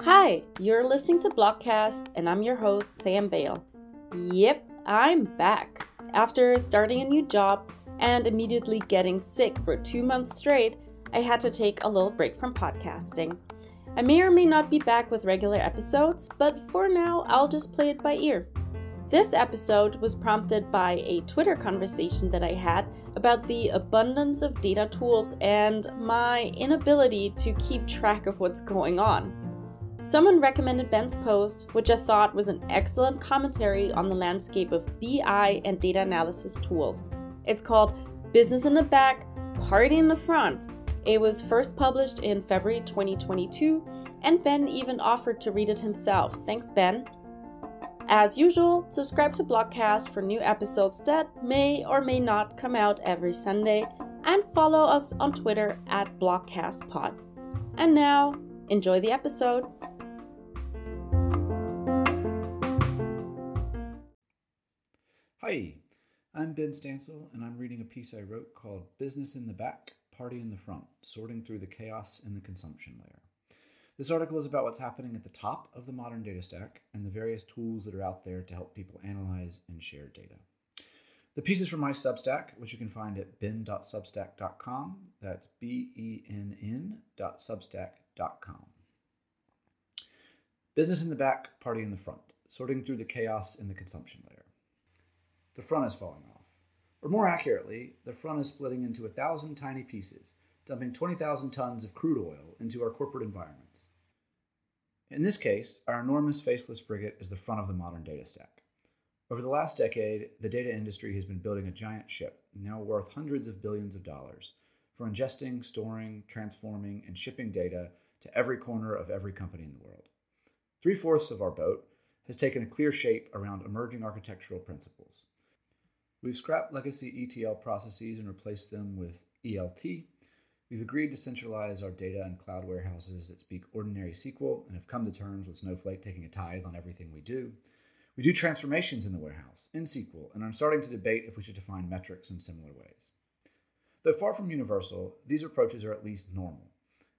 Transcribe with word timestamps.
Hi, 0.00 0.42
you're 0.58 0.88
listening 0.88 1.20
to 1.20 1.28
Blockcast, 1.28 2.06
and 2.14 2.26
I'm 2.26 2.42
your 2.42 2.56
host, 2.56 2.96
Sam 2.96 3.28
Bale. 3.28 3.62
Yep, 4.14 4.66
I'm 4.86 5.24
back. 5.24 5.86
After 6.14 6.58
starting 6.58 7.02
a 7.02 7.04
new 7.04 7.26
job 7.26 7.70
and 7.98 8.26
immediately 8.26 8.78
getting 8.88 9.20
sick 9.20 9.58
for 9.62 9.76
two 9.76 10.02
months 10.02 10.34
straight, 10.38 10.78
I 11.12 11.18
had 11.18 11.40
to 11.40 11.50
take 11.50 11.84
a 11.84 11.88
little 11.88 12.10
break 12.10 12.40
from 12.40 12.54
podcasting. 12.54 13.36
I 13.94 14.00
may 14.00 14.22
or 14.22 14.30
may 14.30 14.46
not 14.46 14.70
be 14.70 14.78
back 14.78 15.10
with 15.10 15.26
regular 15.26 15.58
episodes, 15.58 16.30
but 16.38 16.58
for 16.70 16.88
now, 16.88 17.26
I'll 17.28 17.46
just 17.46 17.74
play 17.74 17.90
it 17.90 18.02
by 18.02 18.14
ear. 18.14 18.48
This 19.12 19.34
episode 19.34 19.96
was 19.96 20.14
prompted 20.14 20.72
by 20.72 20.92
a 21.04 21.20
Twitter 21.26 21.54
conversation 21.54 22.30
that 22.30 22.42
I 22.42 22.54
had 22.54 22.86
about 23.14 23.46
the 23.46 23.68
abundance 23.68 24.40
of 24.40 24.58
data 24.62 24.88
tools 24.90 25.36
and 25.42 25.86
my 25.98 26.44
inability 26.56 27.34
to 27.36 27.52
keep 27.56 27.86
track 27.86 28.26
of 28.26 28.40
what's 28.40 28.62
going 28.62 28.98
on. 28.98 29.34
Someone 30.00 30.40
recommended 30.40 30.90
Ben's 30.90 31.14
post, 31.14 31.74
which 31.74 31.90
I 31.90 31.96
thought 31.96 32.34
was 32.34 32.48
an 32.48 32.64
excellent 32.70 33.20
commentary 33.20 33.92
on 33.92 34.08
the 34.08 34.14
landscape 34.14 34.72
of 34.72 34.98
BI 34.98 35.60
and 35.66 35.78
data 35.78 36.00
analysis 36.00 36.54
tools. 36.54 37.10
It's 37.44 37.60
called 37.60 38.32
Business 38.32 38.64
in 38.64 38.72
the 38.72 38.82
Back, 38.82 39.26
Party 39.60 39.98
in 39.98 40.08
the 40.08 40.16
Front. 40.16 40.68
It 41.04 41.20
was 41.20 41.42
first 41.42 41.76
published 41.76 42.20
in 42.20 42.42
February 42.42 42.80
2022, 42.80 43.86
and 44.22 44.42
Ben 44.42 44.66
even 44.68 45.00
offered 45.00 45.38
to 45.42 45.52
read 45.52 45.68
it 45.68 45.78
himself. 45.78 46.38
Thanks, 46.46 46.70
Ben. 46.70 47.04
As 48.14 48.36
usual, 48.36 48.84
subscribe 48.90 49.32
to 49.32 49.42
Blockcast 49.42 50.10
for 50.10 50.20
new 50.20 50.38
episodes 50.38 51.02
that 51.04 51.30
may 51.42 51.82
or 51.82 52.02
may 52.02 52.20
not 52.20 52.58
come 52.58 52.76
out 52.76 53.00
every 53.00 53.32
Sunday, 53.32 53.86
and 54.24 54.44
follow 54.54 54.84
us 54.84 55.14
on 55.14 55.32
Twitter 55.32 55.78
at 55.86 56.18
BlockcastPod. 56.18 57.18
And 57.78 57.94
now, 57.94 58.34
enjoy 58.68 59.00
the 59.00 59.10
episode. 59.10 59.64
Hi, 65.40 65.76
I'm 66.34 66.52
Benn 66.52 66.72
Stancil, 66.72 67.32
and 67.32 67.42
I'm 67.42 67.56
reading 67.56 67.80
a 67.80 67.84
piece 67.84 68.12
I 68.12 68.20
wrote 68.20 68.52
called 68.54 68.88
Business 68.98 69.36
in 69.36 69.46
the 69.46 69.54
Back, 69.54 69.92
Party 70.14 70.38
in 70.38 70.50
the 70.50 70.58
Front 70.58 70.84
Sorting 71.00 71.42
Through 71.42 71.60
the 71.60 71.66
Chaos 71.66 72.20
in 72.26 72.34
the 72.34 72.42
Consumption 72.42 72.96
Layer. 72.98 73.31
This 74.02 74.10
article 74.10 74.36
is 74.36 74.46
about 74.46 74.64
what's 74.64 74.80
happening 74.80 75.14
at 75.14 75.22
the 75.22 75.28
top 75.28 75.70
of 75.76 75.86
the 75.86 75.92
modern 75.92 76.24
data 76.24 76.42
stack 76.42 76.82
and 76.92 77.06
the 77.06 77.08
various 77.08 77.44
tools 77.44 77.84
that 77.84 77.94
are 77.94 78.02
out 78.02 78.24
there 78.24 78.42
to 78.42 78.52
help 78.52 78.74
people 78.74 79.00
analyze 79.04 79.60
and 79.68 79.80
share 79.80 80.08
data. 80.08 80.34
The 81.36 81.42
piece 81.42 81.60
is 81.60 81.68
from 81.68 81.78
my 81.78 81.92
Substack, 81.92 82.46
which 82.56 82.72
you 82.72 82.80
can 82.80 82.90
find 82.90 83.16
at 83.16 83.38
benn.substack.com. 83.38 84.96
That's 85.20 85.46
B 85.60 85.92
E 85.94 86.24
N 86.28 86.56
N.substack.com. 86.60 88.66
Business 90.74 91.04
in 91.04 91.08
the 91.08 91.14
back, 91.14 91.60
party 91.60 91.84
in 91.84 91.92
the 91.92 91.96
front, 91.96 92.32
sorting 92.48 92.82
through 92.82 92.96
the 92.96 93.04
chaos 93.04 93.54
in 93.54 93.68
the 93.68 93.74
consumption 93.74 94.24
layer. 94.28 94.46
The 95.54 95.62
front 95.62 95.86
is 95.86 95.94
falling 95.94 96.24
off. 96.34 96.42
Or 97.02 97.08
more 97.08 97.28
accurately, 97.28 97.92
the 98.04 98.12
front 98.12 98.40
is 98.40 98.48
splitting 98.48 98.82
into 98.82 99.06
a 99.06 99.10
thousand 99.10 99.54
tiny 99.54 99.84
pieces 99.84 100.32
dumping 100.66 100.92
20,000 100.92 101.50
tons 101.50 101.84
of 101.84 101.94
crude 101.94 102.18
oil 102.18 102.56
into 102.60 102.82
our 102.82 102.90
corporate 102.90 103.24
environments. 103.24 103.86
In 105.12 105.22
this 105.22 105.36
case, 105.36 105.82
our 105.86 106.00
enormous 106.00 106.40
faceless 106.40 106.80
frigate 106.80 107.18
is 107.20 107.28
the 107.28 107.36
front 107.36 107.60
of 107.60 107.68
the 107.68 107.74
modern 107.74 108.02
data 108.02 108.24
stack. 108.24 108.62
Over 109.30 109.42
the 109.42 109.48
last 109.48 109.76
decade, 109.76 110.30
the 110.40 110.48
data 110.48 110.74
industry 110.74 111.14
has 111.16 111.26
been 111.26 111.36
building 111.36 111.68
a 111.68 111.70
giant 111.70 112.10
ship, 112.10 112.42
now 112.58 112.80
worth 112.80 113.12
hundreds 113.12 113.46
of 113.46 113.60
billions 113.60 113.94
of 113.94 114.04
dollars, 114.04 114.54
for 114.96 115.06
ingesting, 115.06 115.62
storing, 115.62 116.22
transforming, 116.28 117.02
and 117.06 117.18
shipping 117.18 117.50
data 117.50 117.90
to 118.22 118.34
every 118.34 118.56
corner 118.56 118.94
of 118.94 119.10
every 119.10 119.32
company 119.32 119.64
in 119.64 119.74
the 119.74 119.84
world. 119.84 120.08
Three 120.82 120.94
fourths 120.94 121.30
of 121.30 121.42
our 121.42 121.50
boat 121.50 121.86
has 122.26 122.38
taken 122.38 122.62
a 122.62 122.66
clear 122.66 122.90
shape 122.90 123.28
around 123.34 123.66
emerging 123.66 124.02
architectural 124.02 124.60
principles. 124.60 125.24
We've 126.22 126.36
scrapped 126.36 126.72
legacy 126.72 127.28
ETL 127.30 127.56
processes 127.56 128.18
and 128.18 128.28
replaced 128.28 128.70
them 128.70 128.96
with 128.96 129.20
ELT, 129.44 130.04
We've 130.72 130.80
agreed 130.80 131.10
to 131.10 131.18
centralize 131.18 131.82
our 131.82 131.90
data 131.90 132.24
in 132.26 132.36
cloud 132.36 132.64
warehouses 132.64 133.28
that 133.28 133.42
speak 133.42 133.64
ordinary 133.74 134.12
SQL 134.12 134.66
and 134.66 134.74
have 134.74 134.86
come 134.86 135.04
to 135.04 135.12
terms 135.12 135.46
with 135.46 135.58
Snowflake 135.58 136.02
taking 136.02 136.24
a 136.24 136.30
tithe 136.30 136.64
on 136.64 136.74
everything 136.74 137.10
we 137.12 137.20
do. 137.20 137.52
We 138.16 138.22
do 138.22 138.32
transformations 138.32 139.04
in 139.04 139.12
the 139.12 139.18
warehouse 139.18 139.68
in 139.74 139.84
SQL 139.84 140.34
and 140.34 140.42
I'm 140.42 140.54
starting 140.54 140.80
to 140.80 140.88
debate 140.88 141.24
if 141.28 141.36
we 141.36 141.42
should 141.42 141.56
define 141.56 141.90
metrics 141.90 142.30
in 142.30 142.40
similar 142.40 142.72
ways. 142.72 143.10
Though 144.02 144.14
far 144.14 144.32
from 144.32 144.50
universal, 144.50 145.16
these 145.26 145.42
approaches 145.42 145.84
are 145.84 145.92
at 145.92 146.06
least 146.06 146.34
normal. 146.34 146.70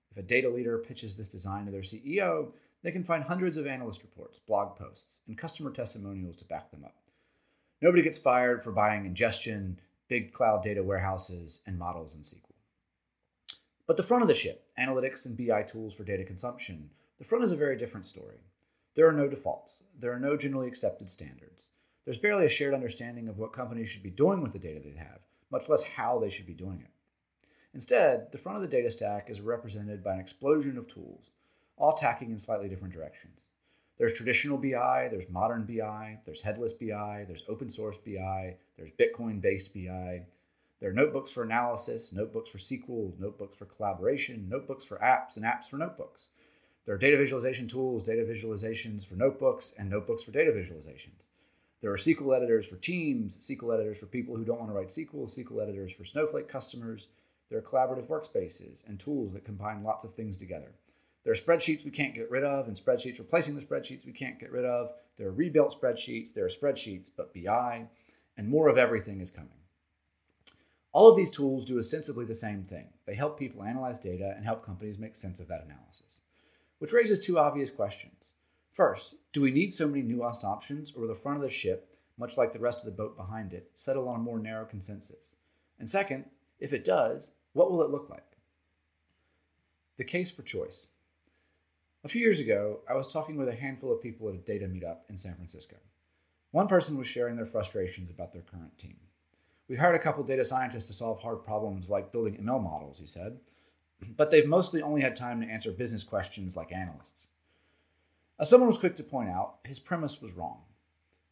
If 0.09 0.17
a 0.17 0.23
data 0.23 0.49
leader 0.49 0.79
pitches 0.79 1.15
this 1.15 1.29
design 1.29 1.67
to 1.67 1.71
their 1.71 1.81
CEO, 1.81 2.53
they 2.81 2.91
can 2.91 3.03
find 3.03 3.23
hundreds 3.23 3.57
of 3.57 3.67
analyst 3.67 4.01
reports, 4.01 4.39
blog 4.47 4.75
posts, 4.75 5.19
and 5.27 5.37
customer 5.37 5.69
testimonials 5.69 6.37
to 6.37 6.45
back 6.45 6.71
them 6.71 6.83
up. 6.83 6.95
Nobody 7.83 8.01
gets 8.01 8.17
fired 8.17 8.63
for 8.63 8.71
buying 8.71 9.05
ingestion, 9.05 9.79
big 10.07 10.33
cloud 10.33 10.63
data 10.63 10.81
warehouses, 10.81 11.61
and 11.67 11.77
models 11.77 12.15
in 12.15 12.21
SQL. 12.21 12.52
But 13.85 13.97
the 13.97 14.03
front 14.03 14.23
of 14.23 14.29
the 14.29 14.35
ship, 14.35 14.69
analytics 14.79 15.25
and 15.25 15.37
BI 15.37 15.63
tools 15.63 15.93
for 15.93 16.05
data 16.05 16.23
consumption, 16.23 16.89
the 17.17 17.25
front 17.25 17.43
is 17.43 17.51
a 17.51 17.57
very 17.57 17.77
different 17.77 18.05
story. 18.05 18.37
There 18.95 19.07
are 19.07 19.13
no 19.13 19.27
defaults. 19.27 19.83
There 19.99 20.13
are 20.13 20.19
no 20.19 20.37
generally 20.37 20.67
accepted 20.67 21.09
standards. 21.09 21.67
There's 22.05 22.17
barely 22.17 22.45
a 22.45 22.49
shared 22.49 22.73
understanding 22.73 23.27
of 23.27 23.37
what 23.37 23.51
companies 23.51 23.89
should 23.89 24.03
be 24.03 24.09
doing 24.09 24.41
with 24.41 24.53
the 24.53 24.59
data 24.59 24.79
they 24.79 24.97
have, 24.97 25.19
much 25.51 25.67
less 25.67 25.83
how 25.83 26.19
they 26.19 26.29
should 26.29 26.45
be 26.45 26.53
doing 26.53 26.79
it. 26.81 26.91
Instead, 27.73 28.31
the 28.31 28.37
front 28.37 28.55
of 28.55 28.61
the 28.61 28.73
data 28.73 28.89
stack 28.89 29.29
is 29.29 29.41
represented 29.41 30.03
by 30.03 30.13
an 30.13 30.19
explosion 30.19 30.77
of 30.77 30.87
tools, 30.87 31.31
all 31.75 31.93
tacking 31.93 32.31
in 32.31 32.37
slightly 32.37 32.69
different 32.69 32.93
directions. 32.93 33.47
There's 33.97 34.13
traditional 34.13 34.57
BI, 34.57 35.09
there's 35.11 35.29
modern 35.29 35.65
BI, 35.65 36.19
there's 36.25 36.41
headless 36.41 36.73
BI, 36.73 37.25
there's 37.27 37.43
open 37.49 37.69
source 37.69 37.97
BI, 37.97 38.55
there's 38.77 38.91
Bitcoin 38.99 39.41
based 39.41 39.73
BI, 39.73 40.25
there 40.83 40.91
are 40.91 40.93
notebooks 40.93 41.31
for 41.31 41.43
analysis, 41.43 42.11
notebooks 42.11 42.49
for 42.49 42.57
SQL, 42.57 43.17
notebooks 43.17 43.57
for 43.57 43.63
collaboration, 43.63 44.47
notebooks 44.49 44.83
for 44.83 44.97
apps, 44.97 45.37
and 45.37 45.45
apps 45.45 45.69
for 45.69 45.77
notebooks. 45.77 46.31
There 46.85 46.93
are 46.93 46.97
data 46.97 47.15
visualization 47.15 47.69
tools, 47.69 48.03
data 48.03 48.23
visualizations 48.23 49.05
for 49.05 49.15
notebooks, 49.15 49.73
and 49.79 49.89
notebooks 49.89 50.23
for 50.23 50.31
data 50.31 50.51
visualizations. 50.51 51.29
There 51.79 51.89
are 51.89 51.95
SQL 51.95 52.35
editors 52.35 52.65
for 52.65 52.75
teams, 52.75 53.37
SQL 53.37 53.75
editors 53.75 53.97
for 53.97 54.07
people 54.07 54.35
who 54.35 54.43
don't 54.43 54.59
want 54.59 54.71
to 54.71 54.75
write 54.75 54.89
SQL, 54.89 55.33
SQL 55.33 55.63
editors 55.63 55.93
for 55.93 56.03
Snowflake 56.03 56.49
customers. 56.49 57.07
There 57.49 57.59
are 57.59 57.61
collaborative 57.61 58.07
workspaces 58.07 58.85
and 58.85 58.99
tools 58.99 59.31
that 59.31 59.45
combine 59.45 59.85
lots 59.85 60.03
of 60.03 60.13
things 60.13 60.35
together. 60.35 60.73
There 61.23 61.31
are 61.31 61.37
spreadsheets 61.37 61.85
we 61.85 61.91
can't 61.91 62.13
get 62.13 62.29
rid 62.29 62.43
of, 62.43 62.67
and 62.67 62.75
spreadsheets 62.75 63.19
replacing 63.19 63.55
the 63.55 63.61
spreadsheets 63.61 64.05
we 64.05 64.11
can't 64.11 64.37
get 64.37 64.51
rid 64.51 64.65
of. 64.65 64.91
There 65.17 65.29
are 65.29 65.31
rebuilt 65.31 65.79
spreadsheets, 65.81 66.33
there 66.33 66.43
are 66.43 66.49
spreadsheets, 66.49 67.09
but 67.15 67.33
BI, 67.33 67.85
and 68.35 68.49
more 68.49 68.67
of 68.67 68.77
everything 68.77 69.21
is 69.21 69.31
coming. 69.31 69.62
All 70.93 71.09
of 71.09 71.17
these 71.17 71.31
tools 71.31 71.65
do 71.65 71.79
ostensibly 71.79 72.23
the 72.23 72.35
same 72.35 72.63
thing. 72.63 72.85
They 73.07 73.15
help 73.15 73.37
people 73.37 73.63
analyze 73.63 73.99
data 73.99 74.33
and 74.35 74.45
help 74.45 74.63
companies 74.63 74.99
make 74.99 75.15
sense 75.15 75.39
of 75.39 75.47
that 75.47 75.65
analysis. 75.65 76.19
Which 76.77 76.93
raises 76.93 77.19
two 77.19 77.39
obvious 77.39 77.71
questions. 77.71 78.33
First, 78.71 79.15
do 79.33 79.41
we 79.41 79.51
need 79.51 79.73
so 79.73 79.87
many 79.87 80.03
nuanced 80.03 80.43
options, 80.43 80.93
or 80.95 81.01
will 81.01 81.07
the 81.07 81.15
front 81.15 81.37
of 81.37 81.43
the 81.43 81.49
ship, 81.49 81.95
much 82.17 82.37
like 82.37 82.53
the 82.53 82.59
rest 82.59 82.79
of 82.79 82.85
the 82.85 82.91
boat 82.91 83.17
behind 83.17 83.53
it, 83.53 83.71
settle 83.73 84.07
on 84.07 84.17
a 84.17 84.23
more 84.23 84.37
narrow 84.37 84.65
consensus? 84.65 85.35
And 85.79 85.89
second, 85.89 86.25
if 86.59 86.73
it 86.73 86.85
does, 86.85 87.31
what 87.53 87.71
will 87.71 87.81
it 87.81 87.89
look 87.89 88.09
like? 88.09 88.37
The 89.97 90.03
case 90.03 90.29
for 90.29 90.43
choice. 90.43 90.89
A 92.03 92.07
few 92.07 92.21
years 92.21 92.39
ago, 92.39 92.81
I 92.87 92.93
was 92.93 93.07
talking 93.07 93.37
with 93.37 93.47
a 93.47 93.55
handful 93.55 93.91
of 93.91 94.01
people 94.01 94.29
at 94.29 94.35
a 94.35 94.39
data 94.39 94.65
meetup 94.65 95.09
in 95.09 95.17
San 95.17 95.35
Francisco. 95.35 95.77
One 96.51 96.67
person 96.67 96.97
was 96.97 97.07
sharing 97.07 97.35
their 97.35 97.45
frustrations 97.45 98.11
about 98.11 98.33
their 98.33 98.41
current 98.41 98.77
team. 98.77 98.97
We 99.73 99.79
hired 99.79 99.95
a 99.95 99.99
couple 100.03 100.23
data 100.23 100.45
scientists 100.45 100.85
to 100.85 100.93
solve 100.93 101.19
hard 101.21 101.43
problems 101.43 101.89
like 101.89 102.11
building 102.11 102.35
ML 102.35 102.61
models, 102.61 102.99
he 102.99 103.07
said, 103.07 103.39
but 104.15 104.29
they've 104.29 104.45
mostly 104.45 104.83
only 104.83 105.01
had 105.01 105.15
time 105.15 105.41
to 105.41 105.47
answer 105.47 105.71
business 105.71 106.03
questions 106.03 106.55
like 106.55 106.71
analysts. 106.71 107.29
As 108.39 108.51
someone 108.51 108.69
was 108.69 108.77
quick 108.77 108.95
to 108.97 109.03
point 109.03 109.29
out, 109.29 109.55
his 109.65 109.79
premise 109.79 110.21
was 110.21 110.33
wrong. 110.33 110.59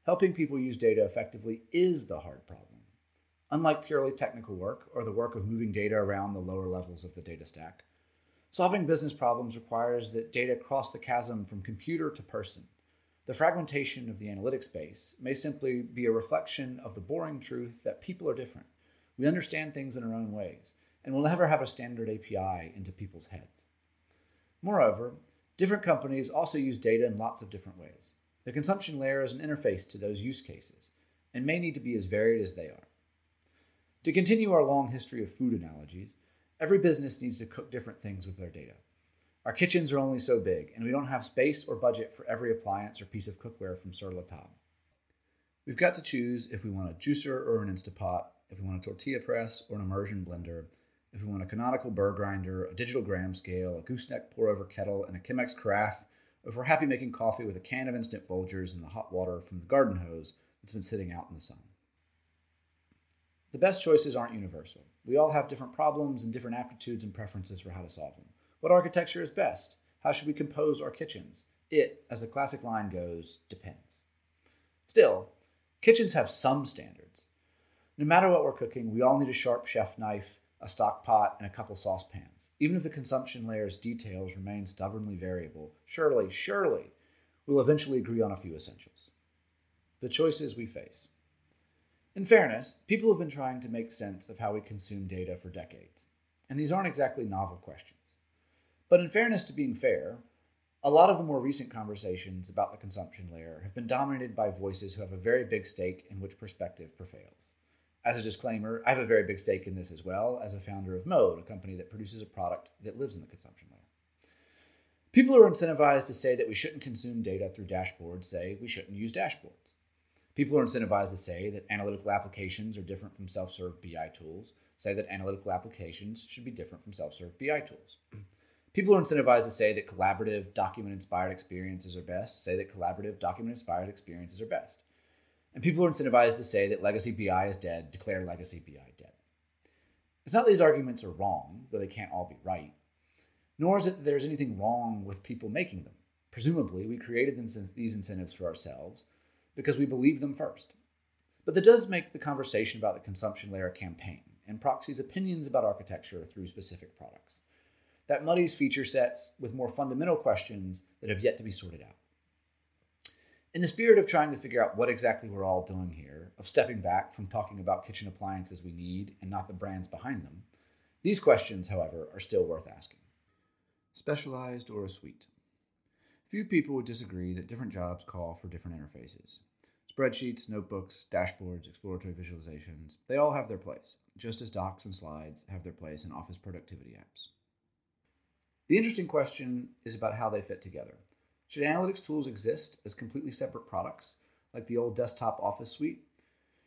Helping 0.08 0.34
people 0.34 0.58
use 0.58 0.76
data 0.76 1.06
effectively 1.06 1.62
is 1.72 2.08
the 2.08 2.22
hard 2.22 2.48
problem. 2.48 2.80
Unlike 3.52 3.86
purely 3.86 4.12
technical 4.12 4.56
work 4.56 4.88
or 4.96 5.04
the 5.04 5.12
work 5.12 5.36
of 5.36 5.46
moving 5.46 5.72
data 5.72 5.94
around 5.94 6.34
the 6.34 6.40
lower 6.40 6.66
levels 6.66 7.04
of 7.04 7.14
the 7.14 7.22
data 7.22 7.46
stack, 7.46 7.84
solving 8.50 8.88
business 8.88 9.14
problems 9.14 9.56
requires 9.56 10.14
that 10.14 10.32
data 10.32 10.56
cross 10.56 10.92
the 10.92 10.98
chasm 10.98 11.46
from 11.46 11.62
computer 11.62 12.10
to 12.10 12.24
person 12.24 12.64
the 13.28 13.34
fragmentation 13.34 14.10
of 14.10 14.20
the 14.20 14.30
analytic 14.30 14.64
space 14.64 15.16
may 15.22 15.34
simply 15.34 15.82
be 15.82 16.06
a 16.06 16.12
reflection 16.12 16.80
of 16.84 16.96
the 16.96 17.02
boring 17.02 17.40
truth 17.40 17.84
that 17.84 18.02
people 18.02 18.28
are 18.30 18.36
different. 18.36 18.68
We 19.18 19.28
understand 19.28 19.74
things 19.74 19.96
in 19.96 20.04
our 20.04 20.14
own 20.14 20.32
ways, 20.32 20.74
and 21.06 21.14
we'll 21.14 21.24
never 21.24 21.48
have 21.48 21.62
a 21.62 21.68
standard 21.68 22.10
API 22.10 22.74
into 22.76 22.92
people's 22.92 23.28
heads. 23.28 23.66
Moreover, 24.64 25.14
different 25.58 25.84
companies 25.84 26.30
also 26.30 26.58
use 26.58 26.78
data 26.78 27.06
in 27.06 27.18
lots 27.18 27.42
of 27.42 27.50
different 27.50 27.78
ways. 27.78 28.16
The 28.44 28.52
consumption 28.52 28.98
layer 28.98 29.24
is 29.24 29.32
an 29.32 29.40
interface 29.40 29.88
to 29.90 29.98
those 29.98 30.22
use 30.22 30.42
cases 30.42 30.90
and 31.34 31.46
may 31.46 31.60
need 31.60 31.76
to 31.76 31.80
be 31.80 31.96
as 31.96 32.06
varied 32.06 32.42
as 32.42 32.56
they 32.56 32.66
are. 32.66 32.88
To 34.04 34.12
continue 34.12 34.52
our 34.52 34.64
long 34.64 34.92
history 34.92 35.24
of 35.24 35.32
food 35.32 35.54
analogies, 35.54 36.16
every 36.60 36.80
business 36.80 37.22
needs 37.22 37.38
to 37.38 37.46
cook 37.46 37.70
different 37.70 38.02
things 38.02 38.26
with 38.26 38.38
their 38.38 38.50
data. 38.50 38.74
Our 39.44 39.54
kitchens 39.54 39.92
are 39.92 39.98
only 39.98 40.20
so 40.20 40.40
big, 40.40 40.72
and 40.76 40.86
we 40.86 40.92
don't 40.92 41.08
have 41.08 41.26
space 41.26 41.66
or 41.66 41.76
budget 41.76 42.14
for 42.16 42.30
every 42.30 42.52
appliance 42.52 43.02
or 43.02 43.06
piece 43.06 43.28
of 43.28 43.40
cookware 43.40 43.82
from 43.82 43.92
Sur 43.92 44.12
La 44.12 44.22
Table. 44.22 44.52
We've 45.66 45.76
got 45.76 45.96
to 45.96 46.02
choose 46.02 46.48
if 46.52 46.64
we 46.64 46.70
want 46.70 46.92
a 46.92 46.94
juicer 46.94 47.48
or 47.48 47.64
an 47.64 47.74
Instapot, 47.74 48.26
if 48.52 48.60
we 48.60 48.68
want 48.68 48.82
a 48.82 48.86
tortilla 48.86 49.20
press 49.20 49.64
or 49.68 49.78
an 49.78 49.82
immersion 49.82 50.24
blender, 50.30 50.66
if 51.12 51.22
we 51.22 51.28
want 51.28 51.42
a 51.42 51.48
conical 51.48 51.90
burr 51.90 52.12
grinder, 52.12 52.66
a 52.66 52.76
digital 52.76 53.02
gram 53.02 53.34
scale, 53.34 53.78
a 53.80 53.82
gooseneck 53.82 54.30
pour 54.30 54.48
over 54.48 54.64
kettle, 54.64 55.06
and 55.06 55.16
a 55.16 55.20
Chemex 55.20 55.60
carafe, 55.60 56.04
or 56.44 56.52
if 56.52 56.56
we're 56.56 56.66
happy 56.66 56.86
making 56.86 57.12
coffee 57.12 57.46
with 57.46 57.58
a 57.58 57.62
can 57.62 57.88
of 57.88 57.96
instant 57.96 58.28
Folgers 58.28 58.74
and 58.74 58.84
the 58.84 58.90
hot 58.90 59.12
water 59.12 59.42
from 59.42 59.60
the 59.60 59.66
garden 59.66 59.98
hose 59.98 60.34
that's 60.62 60.72
been 60.72 60.84
sitting 60.84 61.12
out 61.12 61.26
in 61.30 61.36
the 61.36 61.42
sun. 61.42 61.60
The 63.52 63.58
best 63.58 63.84
choices 63.84 64.16
aren't 64.16 64.36
universal. 64.36 64.82
We 65.04 65.18
all 65.18 65.32
have 65.32 65.50
different 65.50 65.74
problems 65.74 66.24
and 66.24 66.32
different 66.32 66.58
aptitudes 66.58 67.04
and 67.04 67.14
preferences 67.14 67.60
for 67.60 67.72
how 67.72 67.82
to 67.82 67.90
solve 67.90 68.16
them. 68.16 68.26
What 68.62 68.72
architecture 68.72 69.24
is 69.24 69.32
best? 69.32 69.78
How 70.04 70.12
should 70.12 70.28
we 70.28 70.34
compose 70.34 70.82
our 70.82 70.92
kitchens? 70.92 71.46
It, 71.72 72.04
as 72.12 72.22
the 72.22 72.28
classic 72.28 72.64
line 72.64 72.90
goes, 72.90 73.40
depends. 73.50 74.04
Still, 74.86 75.30
kitchens 75.82 76.14
have 76.14 76.30
some 76.30 76.68
standards. 76.68 77.24
No 77.98 78.06
matter 78.06 78.30
what 78.30 78.44
we're 78.44 78.54
cooking, 78.54 78.94
we 78.94 79.02
all 79.02 79.18
need 79.18 79.30
a 79.30 79.34
sharp 79.34 79.66
chef 79.66 79.98
knife, 79.98 80.38
a 80.62 80.70
stock 80.70 81.04
pot, 81.04 81.38
and 81.40 81.48
a 81.48 81.54
couple 81.54 81.76
saucepans. 81.76 82.52
Even 82.60 82.78
if 82.78 82.84
the 82.84 82.90
consumption 82.90 83.48
layer's 83.48 83.78
details 83.78 84.36
remain 84.36 84.68
stubbornly 84.68 85.16
variable, 85.16 85.72
surely, 85.86 86.30
surely, 86.30 86.92
we'll 87.48 87.62
eventually 87.62 87.98
agree 87.98 88.22
on 88.22 88.32
a 88.32 88.38
few 88.38 88.56
essentials. 88.56 89.10
The 90.02 90.10
choices 90.10 90.56
we 90.56 90.68
face. 90.68 91.08
In 92.16 92.26
fairness, 92.26 92.78
people 92.86 93.12
have 93.12 93.20
been 93.20 93.30
trying 93.30 93.62
to 93.62 93.70
make 93.70 93.92
sense 93.92 94.30
of 94.30 94.38
how 94.38 94.54
we 94.54 94.62
consume 94.62 95.08
data 95.08 95.36
for 95.36 95.50
decades, 95.50 96.08
and 96.48 96.60
these 96.60 96.72
aren't 96.72 96.88
exactly 96.88 97.24
novel 97.24 97.58
questions. 97.58 98.01
But 98.92 99.00
in 99.00 99.10
fairness 99.10 99.46
to 99.46 99.54
being 99.54 99.74
fair, 99.74 100.18
a 100.84 100.90
lot 100.90 101.10
of 101.10 101.18
the 101.18 101.24
more 101.24 101.40
recent 101.40 101.72
conversations 101.72 102.50
about 102.50 102.74
the 102.74 102.78
consumption 102.78 103.30
layer 103.32 103.62
have 103.64 103.74
been 103.74 103.88
dominated 103.88 104.36
by 104.36 104.50
voices 104.50 104.94
who 104.94 105.02
have 105.02 105.14
a 105.14 105.18
very 105.18 105.46
big 105.46 105.66
stake 105.66 106.08
in 106.10 106.20
which 106.20 106.38
perspective 106.38 106.98
prevails. 106.98 107.48
As 108.04 108.18
a 108.18 108.22
disclaimer, 108.22 108.84
I 108.86 108.90
have 108.90 109.00
a 109.00 109.06
very 109.06 109.24
big 109.24 109.40
stake 109.40 109.66
in 109.66 109.76
this 109.76 109.94
as 109.94 110.04
well 110.04 110.42
as 110.44 110.54
a 110.54 110.60
founder 110.60 110.94
of 110.94 111.06
Mode, 111.06 111.40
a 111.40 111.42
company 111.42 111.74
that 111.76 111.90
produces 111.90 112.22
a 112.22 112.26
product 112.26 112.68
that 112.84 113.00
lives 113.00 113.16
in 113.16 113.22
the 113.22 113.28
consumption 113.28 113.70
layer. 113.72 113.80
People 115.14 115.38
who 115.38 115.42
are 115.42 115.50
incentivized 115.50 116.08
to 116.08 116.14
say 116.14 116.36
that 116.36 116.50
we 116.50 116.54
shouldn't 116.54 116.84
consume 116.84 117.24
data 117.24 117.48
through 117.48 117.68
dashboards 117.68 118.26
say 118.26 118.58
we 118.60 118.68
shouldn't 118.68 118.98
use 118.98 119.14
dashboards. 119.14 119.72
People 120.36 120.60
are 120.60 120.66
incentivized 120.66 121.12
to 121.12 121.18
say 121.18 121.50
that 121.52 121.66
analytical 121.70 122.12
applications 122.12 122.78
are 122.78 122.82
different 122.82 123.16
from 123.16 123.30
self 123.30 123.54
serve 123.54 123.82
BI 123.82 124.12
tools, 124.14 124.52
say 124.76 124.94
that 124.94 125.08
analytical 125.10 125.54
applications 125.54 126.28
should 126.30 126.44
be 126.44 126.52
different 126.52 126.84
from 126.84 126.92
self 126.92 127.14
serve 127.14 127.40
BI 127.40 127.62
tools. 127.62 127.96
People 128.74 128.96
are 128.96 129.02
incentivized 129.02 129.44
to 129.44 129.52
say 129.52 129.74
that 129.74 129.88
collaborative, 129.88 130.54
document 130.54 130.94
inspired 130.94 131.32
experiences 131.32 131.98
are 131.98 132.02
best, 132.02 132.44
say 132.44 132.56
that 132.56 132.74
collaborative, 132.74 133.20
document 133.20 133.54
inspired 133.54 133.90
experiences 133.90 134.42
are 134.42 134.46
best. 134.46 134.84
And 135.54 135.62
people 135.62 135.86
are 135.86 135.92
incentivized 135.92 136.38
to 136.38 136.46
say 136.46 136.70
that 136.70 136.82
legacy 136.82 137.12
BI 137.12 137.48
is 137.48 137.58
dead, 137.58 137.92
declare 137.92 138.24
legacy 138.24 138.64
BI 138.66 138.94
dead. 138.98 139.12
It's 140.24 140.34
not 140.34 140.46
that 140.46 140.52
these 140.52 140.62
arguments 140.62 141.04
are 141.04 141.12
wrong, 141.12 141.66
though 141.72 141.80
they 141.80 141.88
can't 141.88 142.12
all 142.14 142.30
be 142.30 142.38
right, 142.46 142.72
nor 143.60 143.78
is 143.78 143.88
it 143.88 143.98
that 143.98 144.06
there's 144.06 144.24
anything 144.24 144.58
wrong 144.58 145.04
with 145.04 145.24
people 145.24 145.50
making 145.50 145.84
them. 145.84 145.94
Presumably, 146.32 146.88
we 146.88 146.98
created 146.98 147.38
these 147.76 147.94
incentives 147.94 148.32
for 148.32 148.46
ourselves 148.46 149.08
because 149.54 149.78
we 149.78 149.86
believe 149.86 150.22
them 150.22 150.34
first. 150.34 150.76
But 151.44 151.56
that 151.56 151.66
does 151.66 151.90
make 151.90 152.14
the 152.14 152.20
conversation 152.20 152.80
about 152.80 152.94
the 152.94 153.02
consumption 153.02 153.52
layer 153.52 153.70
campaign 153.70 154.22
and 154.48 154.62
proxies 154.62 155.00
opinions 155.00 155.46
about 155.46 155.66
architecture 155.66 156.24
through 156.24 156.48
specific 156.48 156.98
products. 156.98 157.41
That 158.12 158.26
muddies 158.26 158.54
feature 158.54 158.84
sets 158.84 159.32
with 159.40 159.54
more 159.54 159.70
fundamental 159.70 160.18
questions 160.18 160.84
that 161.00 161.10
have 161.10 161.24
yet 161.24 161.38
to 161.38 161.46
be 161.46 161.50
sorted 161.50 161.82
out. 161.82 161.96
In 163.54 163.62
the 163.62 163.70
spirit 163.70 163.98
of 163.98 164.06
trying 164.06 164.32
to 164.32 164.38
figure 164.38 164.62
out 164.62 164.76
what 164.76 164.90
exactly 164.90 165.30
we're 165.30 165.46
all 165.46 165.66
doing 165.66 165.92
here, 165.92 166.34
of 166.38 166.46
stepping 166.46 166.82
back 166.82 167.16
from 167.16 167.28
talking 167.28 167.62
about 167.62 167.86
kitchen 167.86 168.10
appliances 168.10 168.66
we 168.66 168.74
need 168.74 169.16
and 169.22 169.32
not 169.32 169.48
the 169.48 169.54
brands 169.54 169.88
behind 169.88 170.26
them, 170.26 170.44
these 171.04 171.22
questions, 171.22 171.70
however, 171.70 172.10
are 172.14 172.20
still 172.20 172.44
worth 172.44 172.68
asking. 172.68 173.00
Specialized 173.94 174.70
or 174.70 174.84
a 174.84 174.90
suite? 174.90 175.28
Few 176.30 176.44
people 176.44 176.76
would 176.76 176.86
disagree 176.86 177.34
that 177.36 177.48
different 177.48 177.72
jobs 177.72 178.04
call 178.04 178.36
for 178.36 178.50
different 178.50 178.76
interfaces. 178.78 179.38
Spreadsheets, 179.90 180.50
notebooks, 180.50 181.06
dashboards, 181.10 181.66
exploratory 181.66 182.14
visualizations, 182.14 182.98
they 183.08 183.16
all 183.16 183.32
have 183.32 183.48
their 183.48 183.58
place, 183.58 183.96
just 184.18 184.42
as 184.42 184.50
docs 184.50 184.84
and 184.84 184.94
slides 184.94 185.46
have 185.50 185.64
their 185.64 185.72
place 185.72 186.04
in 186.04 186.12
office 186.12 186.38
productivity 186.38 186.98
apps. 187.00 187.28
The 188.72 188.78
interesting 188.78 189.08
question 189.08 189.68
is 189.84 189.96
about 189.96 190.16
how 190.16 190.30
they 190.30 190.40
fit 190.40 190.62
together. 190.62 190.94
Should 191.50 191.64
analytics 191.64 192.02
tools 192.02 192.26
exist 192.26 192.80
as 192.86 192.94
completely 192.94 193.32
separate 193.32 193.68
products, 193.68 194.16
like 194.54 194.66
the 194.66 194.78
old 194.78 194.96
desktop 194.96 195.42
office 195.44 195.70
suite? 195.70 196.06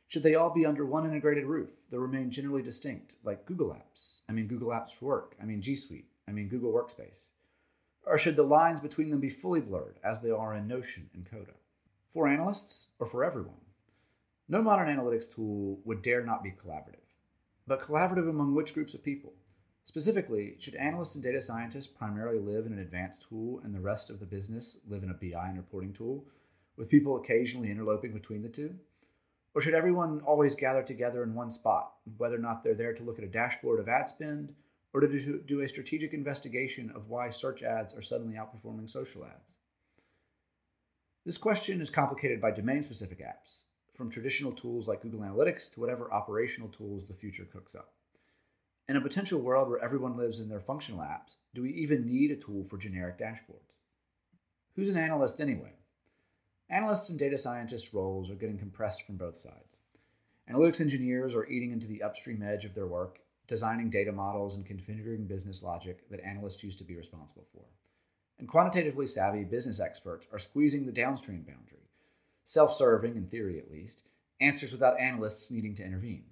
Should 0.08 0.22
they 0.22 0.34
all 0.34 0.50
be 0.50 0.66
under 0.66 0.84
one 0.84 1.06
integrated 1.06 1.46
roof 1.46 1.70
that 1.88 1.98
remain 1.98 2.28
generally 2.28 2.60
distinct, 2.60 3.16
like 3.24 3.46
Google 3.46 3.70
Apps? 3.70 4.20
I 4.28 4.32
mean, 4.32 4.48
Google 4.48 4.68
Apps 4.68 4.90
for 4.92 5.06
Work. 5.06 5.34
I 5.40 5.46
mean, 5.46 5.62
G 5.62 5.74
Suite. 5.74 6.10
I 6.28 6.32
mean, 6.32 6.48
Google 6.48 6.74
Workspace. 6.74 7.28
Or 8.04 8.18
should 8.18 8.36
the 8.36 8.42
lines 8.42 8.80
between 8.80 9.08
them 9.08 9.20
be 9.20 9.30
fully 9.30 9.62
blurred, 9.62 9.98
as 10.04 10.20
they 10.20 10.30
are 10.30 10.54
in 10.54 10.68
Notion 10.68 11.08
and 11.14 11.24
Coda? 11.24 11.54
For 12.10 12.28
analysts 12.28 12.88
or 12.98 13.06
for 13.06 13.24
everyone? 13.24 13.64
No 14.46 14.60
modern 14.60 14.94
analytics 14.94 15.34
tool 15.34 15.78
would 15.86 16.02
dare 16.02 16.22
not 16.22 16.42
be 16.42 16.50
collaborative. 16.50 17.14
But 17.66 17.80
collaborative 17.80 18.28
among 18.28 18.54
which 18.54 18.74
groups 18.74 18.92
of 18.92 19.02
people? 19.02 19.32
Specifically, 19.84 20.56
should 20.58 20.74
analysts 20.74 21.14
and 21.14 21.22
data 21.22 21.40
scientists 21.40 21.86
primarily 21.86 22.38
live 22.38 22.66
in 22.66 22.72
an 22.72 22.78
advanced 22.78 23.26
tool 23.28 23.60
and 23.62 23.74
the 23.74 23.80
rest 23.80 24.08
of 24.08 24.18
the 24.18 24.26
business 24.26 24.78
live 24.88 25.02
in 25.02 25.10
a 25.10 25.14
BI 25.14 25.46
and 25.46 25.58
reporting 25.58 25.92
tool, 25.92 26.24
with 26.76 26.90
people 26.90 27.16
occasionally 27.16 27.70
interloping 27.70 28.12
between 28.12 28.42
the 28.42 28.48
two? 28.48 28.74
Or 29.54 29.60
should 29.60 29.74
everyone 29.74 30.20
always 30.22 30.56
gather 30.56 30.82
together 30.82 31.22
in 31.22 31.34
one 31.34 31.50
spot, 31.50 31.92
whether 32.16 32.34
or 32.34 32.40
not 32.40 32.64
they're 32.64 32.74
there 32.74 32.94
to 32.94 33.02
look 33.04 33.18
at 33.18 33.24
a 33.24 33.28
dashboard 33.28 33.78
of 33.78 33.88
ad 33.88 34.08
spend 34.08 34.54
or 34.92 35.00
to 35.00 35.38
do 35.46 35.60
a 35.60 35.68
strategic 35.68 36.12
investigation 36.12 36.90
of 36.94 37.08
why 37.08 37.28
search 37.28 37.62
ads 37.62 37.94
are 37.94 38.02
suddenly 38.02 38.36
outperforming 38.36 38.88
social 38.88 39.24
ads? 39.24 39.54
This 41.24 41.38
question 41.38 41.80
is 41.80 41.90
complicated 41.90 42.40
by 42.40 42.50
domain 42.50 42.82
specific 42.82 43.20
apps, 43.20 43.64
from 43.92 44.10
traditional 44.10 44.52
tools 44.52 44.88
like 44.88 45.02
Google 45.02 45.20
Analytics 45.20 45.72
to 45.72 45.80
whatever 45.80 46.12
operational 46.12 46.68
tools 46.68 47.06
the 47.06 47.14
future 47.14 47.44
cooks 47.44 47.74
up. 47.74 47.92
In 48.86 48.96
a 48.96 49.00
potential 49.00 49.40
world 49.40 49.70
where 49.70 49.82
everyone 49.82 50.18
lives 50.18 50.40
in 50.40 50.50
their 50.50 50.60
functional 50.60 51.00
apps, 51.00 51.36
do 51.54 51.62
we 51.62 51.72
even 51.72 52.06
need 52.06 52.30
a 52.30 52.36
tool 52.36 52.64
for 52.64 52.76
generic 52.76 53.18
dashboards? 53.18 53.72
Who's 54.76 54.90
an 54.90 54.98
analyst 54.98 55.40
anyway? 55.40 55.72
Analysts 56.68 57.08
and 57.08 57.18
data 57.18 57.38
scientists' 57.38 57.94
roles 57.94 58.30
are 58.30 58.34
getting 58.34 58.58
compressed 58.58 59.06
from 59.06 59.16
both 59.16 59.36
sides. 59.36 59.80
Analytics 60.50 60.82
engineers 60.82 61.34
are 61.34 61.46
eating 61.46 61.72
into 61.72 61.86
the 61.86 62.02
upstream 62.02 62.42
edge 62.42 62.66
of 62.66 62.74
their 62.74 62.86
work 62.86 63.20
designing 63.46 63.88
data 63.88 64.12
models 64.12 64.56
and 64.56 64.66
configuring 64.66 65.28
business 65.28 65.62
logic 65.62 66.08
that 66.10 66.24
analysts 66.24 66.62
used 66.62 66.78
to 66.78 66.84
be 66.84 66.96
responsible 66.96 67.46
for. 67.52 67.64
And 68.38 68.48
quantitatively 68.48 69.06
savvy 69.06 69.44
business 69.44 69.80
experts 69.80 70.26
are 70.32 70.38
squeezing 70.38 70.84
the 70.84 70.92
downstream 70.92 71.42
boundary, 71.42 71.88
self 72.42 72.74
serving, 72.74 73.16
in 73.16 73.28
theory 73.28 73.58
at 73.58 73.70
least, 73.70 74.02
answers 74.40 74.72
without 74.72 75.00
analysts 75.00 75.50
needing 75.50 75.74
to 75.76 75.84
intervene. 75.84 76.24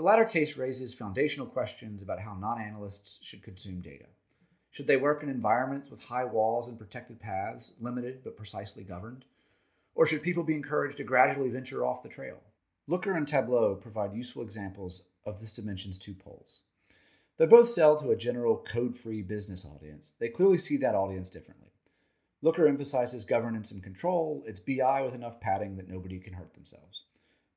The 0.00 0.06
latter 0.06 0.24
case 0.24 0.56
raises 0.56 0.94
foundational 0.94 1.46
questions 1.46 2.00
about 2.00 2.20
how 2.20 2.34
non 2.34 2.58
analysts 2.58 3.18
should 3.20 3.42
consume 3.42 3.82
data. 3.82 4.06
Should 4.70 4.86
they 4.86 4.96
work 4.96 5.22
in 5.22 5.28
environments 5.28 5.90
with 5.90 6.04
high 6.04 6.24
walls 6.24 6.68
and 6.68 6.78
protected 6.78 7.20
paths, 7.20 7.72
limited 7.78 8.24
but 8.24 8.34
precisely 8.34 8.82
governed? 8.82 9.26
Or 9.94 10.06
should 10.06 10.22
people 10.22 10.42
be 10.42 10.54
encouraged 10.54 10.96
to 10.96 11.04
gradually 11.04 11.50
venture 11.50 11.84
off 11.84 12.02
the 12.02 12.08
trail? 12.08 12.38
Looker 12.86 13.14
and 13.14 13.28
Tableau 13.28 13.74
provide 13.74 14.14
useful 14.14 14.40
examples 14.40 15.02
of 15.26 15.38
this 15.38 15.52
dimension's 15.52 15.98
two 15.98 16.14
poles. 16.14 16.62
They 17.36 17.44
both 17.44 17.68
sell 17.68 17.98
to 17.98 18.10
a 18.10 18.16
general 18.16 18.56
code 18.56 18.96
free 18.96 19.20
business 19.20 19.66
audience. 19.66 20.14
They 20.18 20.30
clearly 20.30 20.56
see 20.56 20.78
that 20.78 20.94
audience 20.94 21.28
differently. 21.28 21.72
Looker 22.40 22.66
emphasizes 22.66 23.26
governance 23.26 23.70
and 23.70 23.82
control, 23.82 24.44
it's 24.46 24.60
BI 24.60 25.02
with 25.02 25.14
enough 25.14 25.42
padding 25.42 25.76
that 25.76 25.90
nobody 25.90 26.18
can 26.18 26.32
hurt 26.32 26.54
themselves. 26.54 27.02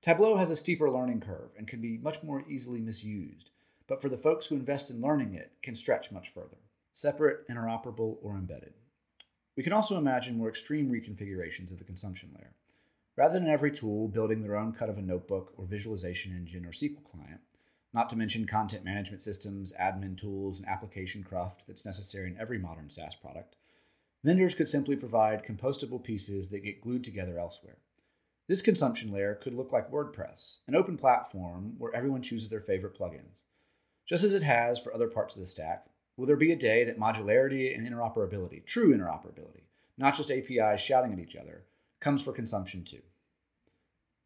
Tableau 0.04 0.36
has 0.36 0.52
a 0.52 0.56
steeper 0.58 0.92
learning 0.92 1.22
curve 1.22 1.52
and 1.58 1.66
can 1.66 1.80
be 1.80 1.98
much 1.98 2.22
more 2.24 2.44
easily 2.50 2.82
misused, 2.82 3.52
but 3.88 4.02
for 4.02 4.10
the 4.10 4.18
folks 4.18 4.48
who 4.48 4.56
invest 4.56 4.90
in 4.90 5.00
learning 5.00 5.34
it, 5.34 5.54
can 5.62 5.76
stretch 5.76 6.12
much 6.12 6.28
further. 6.28 6.58
Separate, 6.92 7.48
interoperable, 7.48 8.18
or 8.22 8.36
embedded. 8.36 8.74
We 9.56 9.64
can 9.64 9.72
also 9.72 9.98
imagine 9.98 10.38
more 10.38 10.50
extreme 10.50 10.92
reconfigurations 10.92 11.72
of 11.72 11.78
the 11.78 11.86
consumption 11.86 12.32
layer. 12.36 12.52
Rather 13.16 13.40
than 13.40 13.48
every 13.48 13.72
tool 13.72 14.10
building 14.10 14.42
their 14.42 14.58
own 14.58 14.74
cut 14.74 14.90
of 14.90 14.98
a 14.98 15.02
notebook 15.02 15.54
or 15.56 15.66
visualization 15.66 16.36
engine 16.36 16.66
or 16.66 16.74
SQL 16.74 17.10
client, 17.10 17.40
not 17.94 18.10
to 18.10 18.18
mention 18.18 18.46
content 18.46 18.84
management 18.84 19.22
systems, 19.22 19.72
admin 19.80 20.18
tools, 20.18 20.60
and 20.60 20.68
application 20.68 21.24
cruft 21.24 21.64
that's 21.66 21.86
necessary 21.86 22.28
in 22.28 22.38
every 22.38 22.58
modern 22.58 22.90
SaaS 22.90 23.16
product, 23.16 23.56
vendors 24.22 24.54
could 24.54 24.68
simply 24.68 24.98
provide 24.98 25.46
composable 25.46 26.04
pieces 26.04 26.50
that 26.50 26.66
get 26.66 26.82
glued 26.82 27.06
together 27.06 27.40
elsewhere. 27.40 27.78
This 28.54 28.62
consumption 28.62 29.12
layer 29.12 29.34
could 29.34 29.56
look 29.56 29.72
like 29.72 29.90
WordPress, 29.90 30.60
an 30.68 30.76
open 30.76 30.96
platform 30.96 31.74
where 31.80 31.92
everyone 31.96 32.22
chooses 32.22 32.50
their 32.50 32.62
favorite 32.62 32.96
plugins. 32.96 33.46
Just 34.08 34.24
as 34.24 34.36
it 34.36 34.44
has 34.44 34.78
for 34.78 34.94
other 34.94 35.08
parts 35.08 35.36
of 35.36 35.40
the 35.40 35.48
stack, 35.48 35.88
will 36.16 36.28
there 36.28 36.36
be 36.36 36.52
a 36.52 36.56
day 36.56 36.84
that 36.84 37.00
modularity 37.00 37.76
and 37.76 37.84
interoperability, 37.88 38.64
true 38.64 38.96
interoperability, 38.96 39.64
not 39.98 40.16
just 40.16 40.30
APIs 40.30 40.80
shouting 40.80 41.12
at 41.12 41.18
each 41.18 41.36
other, 41.36 41.64
comes 42.00 42.22
for 42.22 42.32
consumption 42.32 42.84
too? 42.84 43.02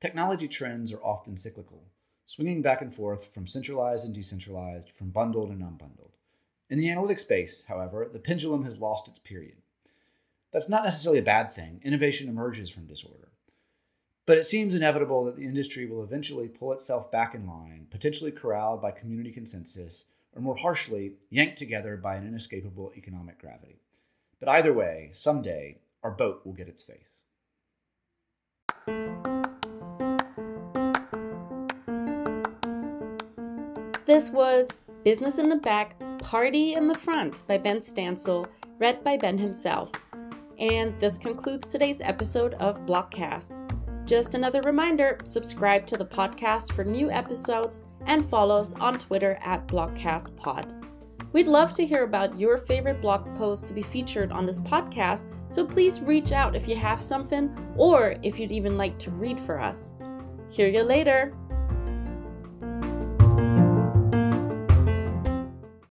Technology 0.01 0.49
trends 0.49 0.91
are 0.91 1.01
often 1.01 1.37
cyclical, 1.37 1.85
swinging 2.25 2.61
back 2.61 2.81
and 2.81 2.93
forth 2.93 3.33
from 3.33 3.47
centralized 3.47 4.03
and 4.03 4.13
decentralized, 4.13 4.89
from 4.89 5.09
bundled 5.09 5.51
and 5.51 5.61
unbundled. 5.61 6.17
In 6.69 6.79
the 6.79 6.89
analytics 6.89 7.21
space, 7.21 7.63
however, 7.69 8.09
the 8.11 8.19
pendulum 8.19 8.65
has 8.65 8.77
lost 8.77 9.07
its 9.07 9.19
period. 9.19 9.61
That's 10.51 10.67
not 10.67 10.83
necessarily 10.83 11.19
a 11.19 11.23
bad 11.23 11.49
thing. 11.49 11.79
Innovation 11.81 12.27
emerges 12.27 12.69
from 12.69 12.87
disorder. 12.87 13.29
But 14.27 14.37
it 14.37 14.45
seems 14.45 14.75
inevitable 14.75 15.23
that 15.23 15.37
the 15.37 15.45
industry 15.45 15.85
will 15.85 16.03
eventually 16.03 16.49
pull 16.49 16.73
itself 16.73 17.09
back 17.09 17.33
in 17.33 17.47
line, 17.47 17.87
potentially 17.89 18.29
corralled 18.29 18.81
by 18.81 18.91
community 18.91 19.31
consensus, 19.31 20.07
or 20.35 20.41
more 20.41 20.57
harshly, 20.57 21.13
yanked 21.29 21.57
together 21.57 21.95
by 21.95 22.17
an 22.17 22.27
inescapable 22.27 22.91
economic 22.97 23.39
gravity. 23.39 23.79
But 24.41 24.49
either 24.49 24.73
way, 24.73 25.11
someday, 25.13 25.77
our 26.03 26.11
boat 26.11 26.41
will 26.43 26.51
get 26.51 26.67
its 26.67 26.83
face. 26.83 27.21
This 34.05 34.29
was 34.29 34.69
Business 35.05 35.39
in 35.39 35.47
the 35.47 35.55
Back, 35.55 35.95
Party 36.19 36.73
in 36.73 36.89
the 36.89 36.95
Front 36.95 37.47
by 37.47 37.57
Benn 37.57 37.79
Stancil, 37.79 38.45
read 38.77 39.05
by 39.05 39.15
Ben 39.15 39.37
himself. 39.37 39.89
And 40.59 40.99
this 40.99 41.17
concludes 41.17 41.69
today's 41.69 42.01
episode 42.01 42.55
of 42.55 42.85
Blockcast. 42.85 43.66
Just 44.07 44.35
another 44.35 44.61
reminder 44.61 45.17
subscribe 45.25 45.85
to 45.87 45.97
the 45.97 46.05
podcast 46.05 46.71
for 46.71 46.85
new 46.85 47.11
episodes 47.11 47.83
and 48.05 48.23
follow 48.25 48.57
us 48.57 48.73
on 48.75 48.97
Twitter 48.97 49.37
at 49.43 49.67
BlockcastPod. 49.67 50.81
We'd 51.33 51.45
love 51.45 51.73
to 51.73 51.85
hear 51.85 52.05
about 52.05 52.39
your 52.39 52.57
favorite 52.57 53.01
blog 53.01 53.35
post 53.35 53.67
to 53.67 53.73
be 53.73 53.81
featured 53.81 54.31
on 54.31 54.45
this 54.45 54.61
podcast, 54.61 55.27
so 55.51 55.65
please 55.65 55.99
reach 55.99 56.31
out 56.31 56.55
if 56.55 56.69
you 56.69 56.75
have 56.77 57.01
something 57.01 57.53
or 57.75 58.15
if 58.23 58.39
you'd 58.39 58.53
even 58.53 58.77
like 58.77 58.97
to 58.99 59.11
read 59.11 59.41
for 59.41 59.59
us. 59.59 59.91
Hear 60.49 60.69
you 60.69 60.83
later! 60.83 61.33